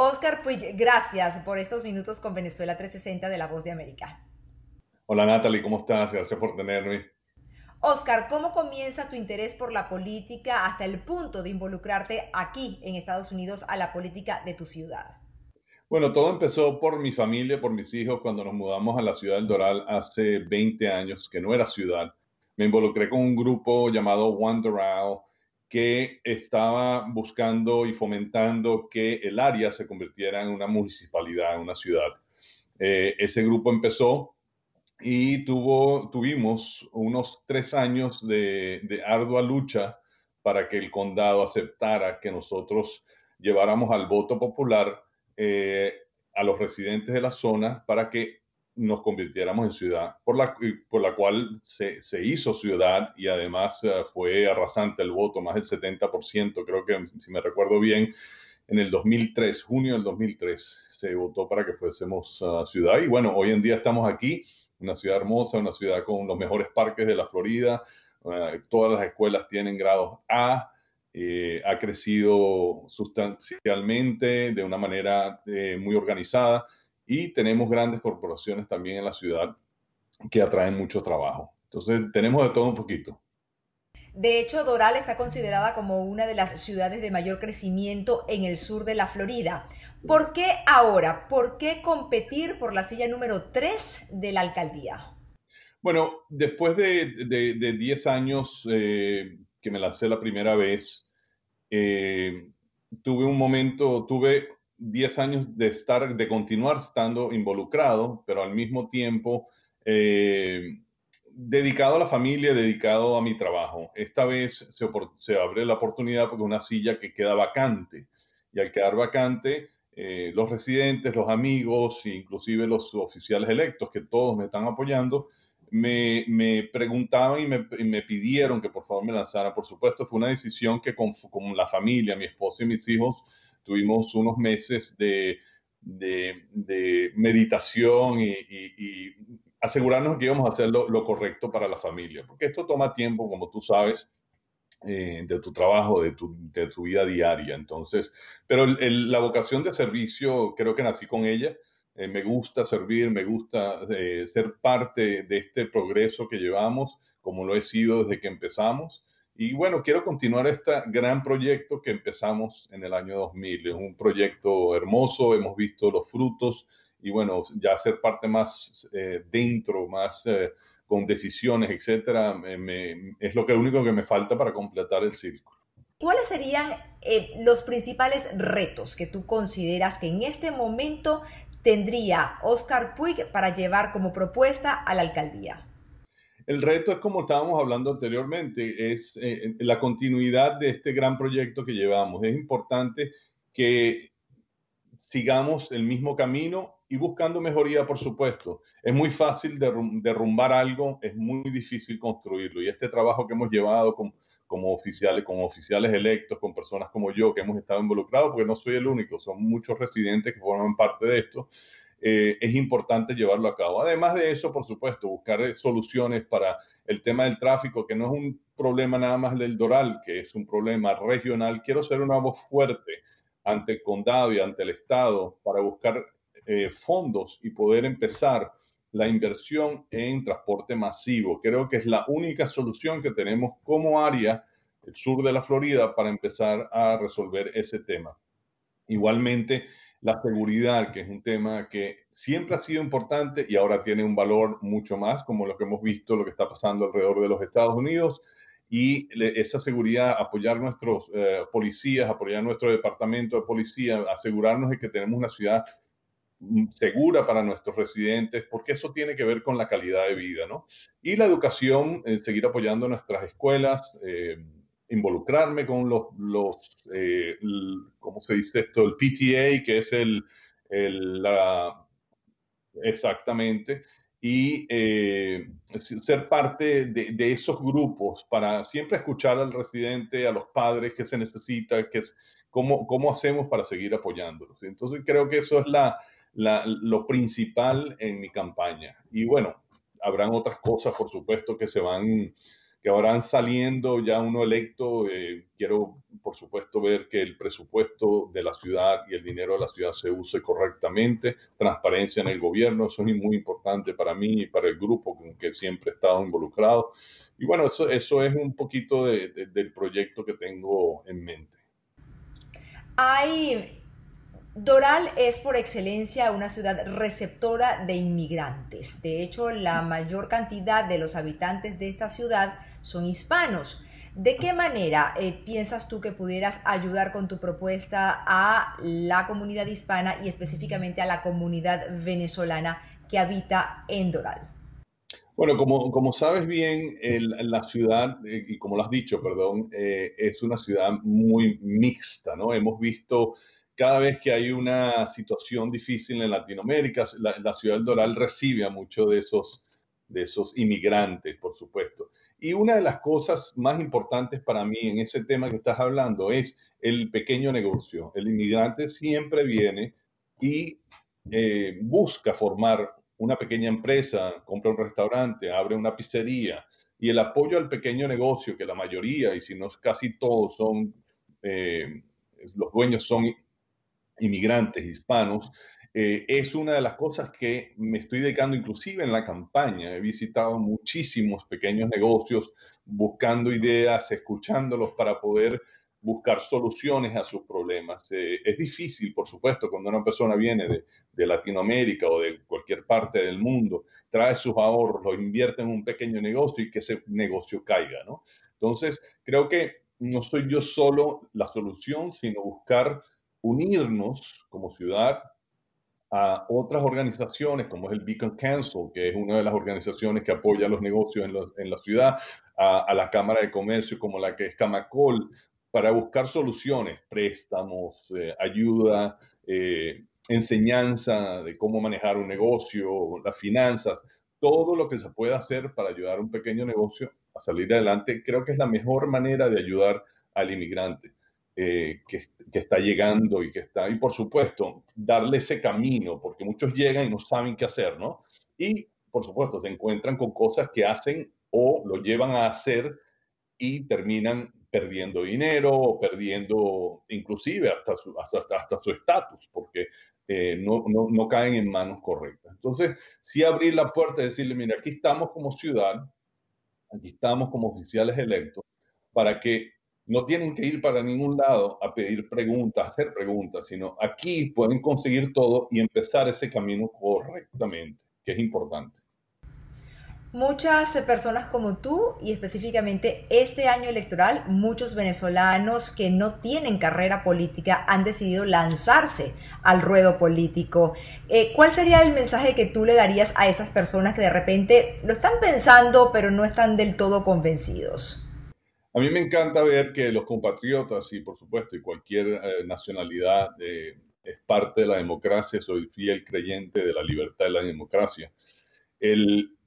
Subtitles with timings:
[0.00, 4.24] Oscar Puig, gracias por estos minutos con Venezuela 360 de La Voz de América.
[5.06, 6.12] Hola Natalie, ¿cómo estás?
[6.12, 7.06] Gracias por tenerme.
[7.80, 12.94] Oscar, ¿cómo comienza tu interés por la política hasta el punto de involucrarte aquí en
[12.94, 15.16] Estados Unidos a la política de tu ciudad?
[15.90, 19.34] Bueno, todo empezó por mi familia, por mis hijos, cuando nos mudamos a la ciudad
[19.34, 22.14] del Doral hace 20 años, que no era ciudad.
[22.56, 25.18] Me involucré con un grupo llamado One Doral
[25.68, 31.74] que estaba buscando y fomentando que el área se convirtiera en una municipalidad, en una
[31.74, 32.08] ciudad.
[32.78, 34.34] Eh, ese grupo empezó
[35.00, 40.00] y tuvo, tuvimos unos tres años de, ardua lucha
[40.42, 43.04] para que el condado aceptara que nosotros
[43.38, 45.02] lleváramos al voto popular
[45.36, 45.94] eh,
[46.34, 48.42] a los residentes de la zona para que
[48.78, 50.56] nos convirtiéramos en ciudad, por la,
[50.88, 55.56] por la cual se, se hizo ciudad y además eh, fue arrasante el voto, más
[55.56, 58.14] del 70%, creo que si me recuerdo bien,
[58.68, 63.00] en el 2003, junio del 2003, se votó para que fuésemos uh, ciudad.
[63.00, 64.44] Y bueno, hoy en día estamos aquí
[64.78, 67.82] una ciudad hermosa, una ciudad con los mejores parques de la Florida,
[68.30, 70.70] eh, todas las escuelas tienen grados A,
[71.12, 75.40] eh, ha crecido sustancialmente de una manera
[75.80, 76.66] muy organizada
[77.08, 79.56] y tenemos grandes corporaciones también en la ciudad
[80.30, 81.54] que atraen mucho trabajo.
[81.64, 83.20] Entonces tenemos de todo un poquito.
[84.14, 88.56] De hecho, Doral está considerada como una de las ciudades de mayor crecimiento en el
[88.56, 89.68] sur de la Florida.
[90.06, 91.28] ¿Por qué ahora?
[91.28, 95.14] ¿Por qué competir por la silla número 3 de la alcaldía?
[95.80, 101.08] Bueno, después de 10 años eh, que me lancé la primera vez,
[101.70, 102.50] eh,
[103.02, 108.88] tuve un momento, tuve 10 años de estar, de continuar estando involucrado, pero al mismo
[108.88, 109.48] tiempo
[109.84, 110.78] eh,
[111.40, 113.92] dedicado a la familia, dedicado a mi trabajo.
[113.94, 118.08] Esta vez se, abre la oportunidad porque una silla que queda vacante.
[118.52, 124.36] Y al quedar vacante, eh, los residentes, los amigos, inclusive los oficiales electos, que todos
[124.36, 125.28] me están apoyando,
[125.70, 127.46] me, preguntaban y
[127.84, 129.54] me, pidieron que por favor me lanzara.
[129.54, 131.12] Por supuesto, fue una decisión que con,
[131.56, 133.22] la familia, mi esposo y mis hijos,
[133.68, 135.38] tuvimos unos meses de,
[137.14, 139.14] meditación y,
[139.60, 143.50] asegurarnos que íbamos a hacer lo, correcto para la familia, porque esto toma tiempo, como
[143.50, 144.08] tú sabes,
[144.86, 147.54] eh, de tu trabajo, de tu, de tu, vida diaria.
[147.54, 148.12] Entonces,
[148.46, 151.56] pero la vocación de servicio, creo que nací con ella.
[151.94, 157.44] Eh, me gusta servir, me gusta eh, ser parte de este progreso que llevamos, como
[157.44, 159.04] lo he sido desde que empezamos.
[159.40, 163.68] Y bueno, quiero continuar este gran proyecto que empezamos en el año 2000.
[163.68, 166.66] Es un proyecto hermoso, hemos visto los frutos
[167.00, 170.54] y bueno, ya ser parte más eh, dentro, más eh,
[170.88, 172.34] con decisiones, etcétera,
[173.20, 175.56] es lo que único que me falta para completar el círculo.
[176.00, 181.22] ¿Cuáles serían eh, los principales retos que tú consideras que en este momento
[181.62, 185.67] tendría Oscar Puig para llevar como propuesta a la alcaldía?
[186.48, 189.20] El reto es como estábamos hablando anteriormente, es
[189.58, 192.24] la continuidad de este gran proyecto que llevamos.
[192.24, 193.12] Es importante
[193.52, 194.12] que
[194.96, 198.62] sigamos el mismo camino y buscando mejoría, por supuesto.
[198.82, 202.62] Es muy fácil derrumbar algo, es muy difícil construirlo.
[202.62, 207.34] Y este trabajo que hemos llevado como oficiales, con oficiales electos, con personas como yo
[207.34, 211.06] que hemos estado involucrados, porque no soy el único, son muchos residentes que forman parte
[211.06, 211.50] de esto,
[212.00, 213.82] eh, es importante llevarlo a cabo.
[213.82, 218.12] Además de eso, por supuesto, buscar soluciones para el tema del tráfico, que no es
[218.12, 221.62] un problema nada más del Doral, que es un problema regional.
[221.62, 222.92] Quiero ser una voz fuerte
[223.44, 226.04] ante el condado y ante el Estado para buscar
[226.46, 228.52] eh, fondos y poder empezar
[228.92, 231.40] la inversión en transporte masivo.
[231.40, 234.44] Creo que es la única solución que tenemos como área,
[234.82, 238.16] el sur de la Florida, para empezar a resolver ese tema.
[238.86, 239.66] Igualmente,
[240.00, 244.14] la seguridad, que es un tema que siempre ha sido importante y ahora tiene un
[244.14, 247.42] valor mucho más, como lo que hemos visto, lo que está pasando alrededor de los
[247.42, 248.22] Estados Unidos.
[248.70, 254.90] Y esa seguridad, apoyar nuestros eh, policías, apoyar nuestro departamento de policía, asegurarnos de que
[254.90, 255.64] tenemos una ciudad
[256.40, 260.46] Mm, segura para nuestros residentes, porque eso tiene que ver con la calidad de vida,
[260.46, 260.66] ¿no?
[261.02, 264.38] Y la educación, eh, seguir apoyando nuestras escuelas, eh,
[264.90, 266.56] involucrarme con los, los
[266.92, 267.36] eh,
[267.98, 268.82] ¿cómo se dice esto?
[268.82, 270.24] El PTA, que es el,
[270.70, 271.86] el la,
[272.82, 273.82] exactamente,
[274.20, 274.66] y
[275.76, 281.06] ser parte de, de, esos grupos para siempre escuchar al residente, a los padres que
[281.06, 282.16] se necesita, que es,
[282.50, 284.62] cómo, cómo hacemos para seguir apoyándolos.
[284.62, 285.98] Entonces creo que eso es la,
[286.34, 288.96] lo principal en mi campaña.
[289.10, 289.54] Y bueno,
[290.02, 292.34] habrán otras cosas, por supuesto, que se van,
[292.88, 295.10] que habrán saliendo ya uno electo.
[295.10, 299.58] Eh, quiero, por supuesto, ver que el presupuesto de la ciudad y el dinero de
[299.58, 304.40] la ciudad se use correctamente, transparencia en el gobierno, eso es muy importante para mí
[304.40, 306.92] y para el grupo con que siempre he estado involucrado.
[307.36, 311.58] Y bueno, eso, eso es un poquito del proyecto que tengo en mente.
[312.96, 313.82] Hay
[314.54, 319.02] Doral es por excelencia una ciudad receptora de inmigrantes.
[319.02, 323.82] De hecho, la mayor cantidad de los habitantes de esta ciudad son hispanos.
[324.14, 329.66] ¿De qué manera eh, piensas tú que pudieras ayudar con tu propuesta a la comunidad
[329.66, 334.48] hispana y específicamente a la comunidad venezolana que habita en Doral?
[335.36, 340.12] Bueno, como, como sabes bien, la ciudad, eh, y como lo has dicho, perdón, eh,
[340.18, 342.52] es una ciudad muy mixta, ¿no?
[342.52, 343.36] Hemos visto
[343.76, 348.70] cada vez que hay una situación difícil en Latinoamérica, la, ciudad del Doral recibe a
[348.70, 349.62] muchos de esos,
[350.08, 352.10] de esos inmigrantes, por supuesto.
[352.40, 356.30] Y una de las cosas más importantes para mí en ese tema que estás hablando
[356.30, 358.12] es el pequeño negocio.
[358.14, 359.94] El inmigrante siempre viene
[360.40, 360.80] y
[361.30, 366.64] eh, busca formar una pequeña empresa, compra un restaurante, abre una pizzería
[366.98, 370.94] y el apoyo al pequeño negocio, que la mayoría, y si no casi todos son,
[371.42, 372.02] eh,
[372.54, 373.26] los dueños son
[374.20, 375.50] inmigrantes hispanos,
[376.00, 379.96] eh, es una de las cosas que me estoy dedicando inclusive en la campaña.
[379.96, 382.52] He visitado muchísimos pequeños negocios
[382.84, 385.60] buscando ideas, escuchándolos para poder
[386.00, 388.06] buscar soluciones a sus problemas.
[388.12, 392.86] Eh, es difícil, por supuesto, cuando una persona viene de, de, Latinoamérica o de cualquier
[392.86, 397.02] parte del mundo, trae sus ahorros, lo invierte en un pequeño negocio y que ese
[397.08, 398.22] negocio caiga, ¿no?
[398.52, 403.02] Entonces, creo que no soy yo solo la solución, sino buscar
[403.40, 405.24] unirnos como ciudad
[406.10, 410.32] a otras organizaciones como es el Beacon Council, que es una de las organizaciones que
[410.32, 412.18] apoya los negocios en, la ciudad,
[412.56, 415.30] a, la Cámara de Comercio como la que es Camacol,
[415.70, 424.00] para buscar soluciones, préstamos, eh, ayuda, eh, enseñanza de cómo manejar un negocio, las finanzas,
[424.40, 428.22] todo lo que se pueda hacer para ayudar a un pequeño negocio a salir adelante,
[428.22, 430.02] creo que es la mejor manera de ayudar
[430.34, 431.12] al inmigrante.
[431.60, 432.22] Eh, que,
[432.52, 437.10] está llegando y que está, y por supuesto, darle ese camino, porque muchos llegan y
[437.10, 438.22] no saben qué hacer, ¿no?
[438.56, 442.96] Y por supuesto, se encuentran con cosas que hacen o lo llevan a hacer
[443.58, 449.88] y terminan perdiendo dinero o perdiendo inclusive hasta su hasta, hasta su estatus, porque
[450.28, 452.52] eh, no, no, no, caen en manos correctas.
[452.54, 456.08] Entonces, sí abrir la puerta y decirle, mira, aquí estamos como ciudad,
[456.92, 458.62] aquí estamos como oficiales electos,
[459.12, 459.72] para que
[460.08, 464.80] no tienen que ir para ningún lado a pedir preguntas, hacer preguntas, sino aquí pueden
[464.80, 469.02] conseguir todo y empezar ese camino correctamente, que es importante.
[470.32, 477.24] Muchas personas como tú y específicamente este año electoral, muchos venezolanos que no tienen carrera
[477.24, 480.92] política han decidido lanzarse al ruedo político.
[481.30, 485.00] Eh, ¿Cuál sería el mensaje que tú le darías a esas personas que de repente
[485.02, 488.27] lo están pensando pero no están del todo convencidos?
[488.98, 493.50] A mí me encanta ver que los compatriotas, y por supuesto, y cualquier eh, nacionalidad
[493.60, 498.32] eh, es parte de la democracia, soy fiel creyente de la libertad y la democracia.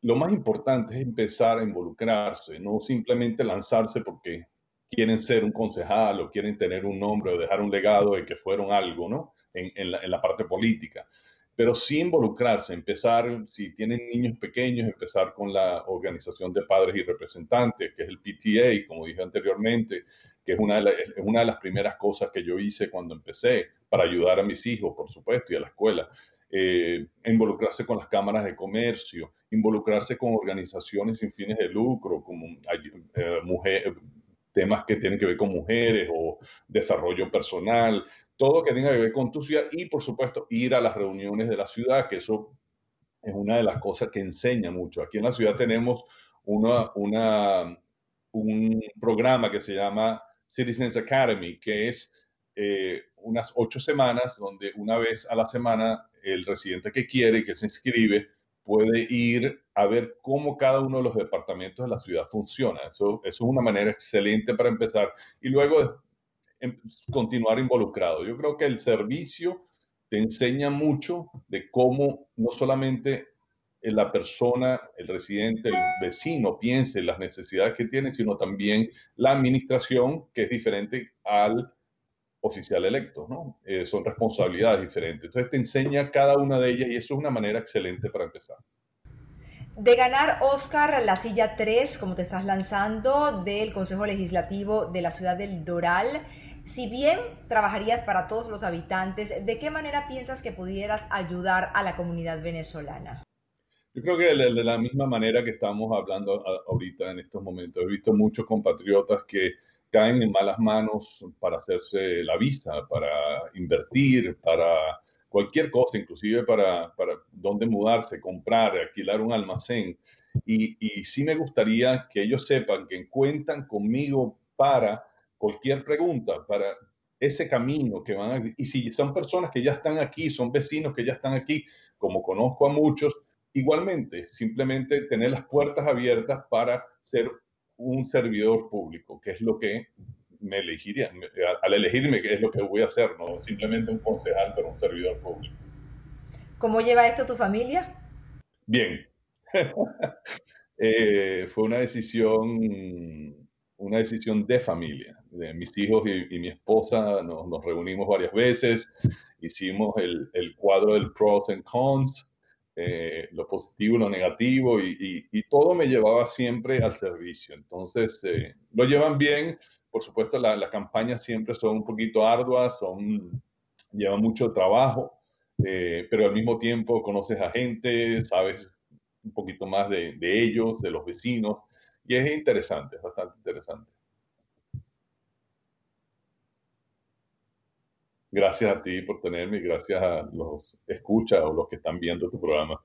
[0.00, 4.46] Lo más importante es empezar a involucrarse, no simplemente lanzarse porque
[4.90, 8.34] quieren ser un concejal o quieren tener un nombre o dejar un legado de que
[8.34, 9.34] fueron algo, ¿no?
[9.52, 11.06] En la parte política
[11.58, 17.02] pero sí involucrarse, empezar, si tienen niños pequeños, empezar con la organización de padres y
[17.02, 20.04] representantes, que es el PTA, como dije anteriormente,
[20.46, 24.04] que es una de, una de las primeras cosas que yo hice cuando empecé, para
[24.04, 26.08] ayudar a mis hijos, por supuesto, y a la escuela.
[26.48, 32.46] Eh, involucrarse con las cámaras de comercio, involucrarse con organizaciones sin fines de lucro, como
[33.64, 33.94] eh,
[34.52, 36.38] temas que tienen que ver con mujeres o
[36.68, 38.04] desarrollo personal,
[38.38, 41.48] todo que tenga que ver con tu ciudad y, por supuesto, ir a las reuniones
[41.48, 42.56] de la ciudad, que eso
[43.20, 45.02] es una de las cosas que enseña mucho.
[45.02, 46.04] Aquí en la ciudad tenemos
[46.44, 46.70] un
[48.98, 52.12] programa que se llama Citizens Academy, que es
[52.54, 57.54] eh, unas ocho semanas donde una vez a la semana el residente que quiere, que
[57.54, 58.28] se inscribe,
[58.62, 62.80] puede ir a ver cómo cada uno de los departamentos de la ciudad funciona.
[62.88, 65.12] Eso, eso es una manera excelente para empezar.
[65.40, 66.02] Y luego
[67.10, 68.24] continuar involucrado.
[68.24, 69.68] Yo creo que el servicio
[70.08, 73.28] te enseña mucho de cómo no solamente
[73.82, 80.26] la persona, el residente, el vecino piense las necesidades que tiene, sino también la administración,
[80.32, 81.72] que es diferente al
[82.40, 83.60] oficial electo, ¿no?
[83.64, 85.26] Eh, son responsabilidades diferentes.
[85.26, 88.56] Entonces te enseña cada una de ellas y eso es una manera excelente para empezar.
[89.76, 95.12] De ganar, Oscar, la silla 3, como te estás lanzando, del Consejo Legislativo de la
[95.12, 96.26] ciudad del Doral,
[96.64, 101.82] si bien trabajarías para todos los habitantes, ¿de qué manera piensas que pudieras ayudar a
[101.82, 103.22] la comunidad venezolana?
[103.94, 107.82] Yo creo que de la misma manera que estamos hablando ahorita en estos momentos.
[107.82, 109.54] He visto muchos compatriotas que
[109.90, 113.08] caen en malas manos para hacerse la vista, para
[113.54, 119.98] invertir, para cualquier cosa, inclusive para, para dónde mudarse, comprar, alquilar un almacén.
[120.44, 125.02] Y, y sí me gustaría que ellos sepan que cuentan conmigo para
[125.38, 126.76] cualquier pregunta, para
[127.18, 128.54] ese camino que van a...
[128.56, 131.64] Y si son personas que ya están aquí, son vecinos que ya están aquí,
[131.96, 133.16] como conozco a muchos,
[133.52, 137.30] igualmente, simplemente tener las puertas abiertas para ser
[137.76, 139.88] un servidor público, que es lo que
[140.40, 141.10] me elegiría,
[141.62, 144.76] al elegirme, que es lo que voy a hacer, no simplemente un concejal, pero un
[144.76, 145.56] servidor público.
[146.58, 147.94] ¿Cómo lleva esto tu familia?
[148.66, 149.06] Bien.
[150.80, 153.47] Eh, fue una decisión,
[153.78, 155.16] una decisión de familia.
[155.30, 158.88] De mis hijos y, mi esposa nos, reunimos varias veces,
[159.40, 162.26] hicimos el, cuadro del pros and cons,
[162.76, 167.54] eh, lo positivo lo negativo, y, todo me llevaba siempre al servicio.
[167.54, 169.58] Entonces, eh, lo llevan bien.
[169.90, 173.42] Por supuesto, las campañas siempre son un poquito arduas, son,
[173.92, 175.12] llevan mucho trabajo,
[175.64, 178.68] eh, pero al mismo tiempo conoces a gente, sabes
[179.24, 181.58] un poquito más de ellos, de los vecinos,
[182.08, 183.92] y es interesante, es bastante interesante.
[188.30, 192.30] Gracias a ti por tenerme y gracias a los escuchas o los que están viendo
[192.30, 192.82] tu programa.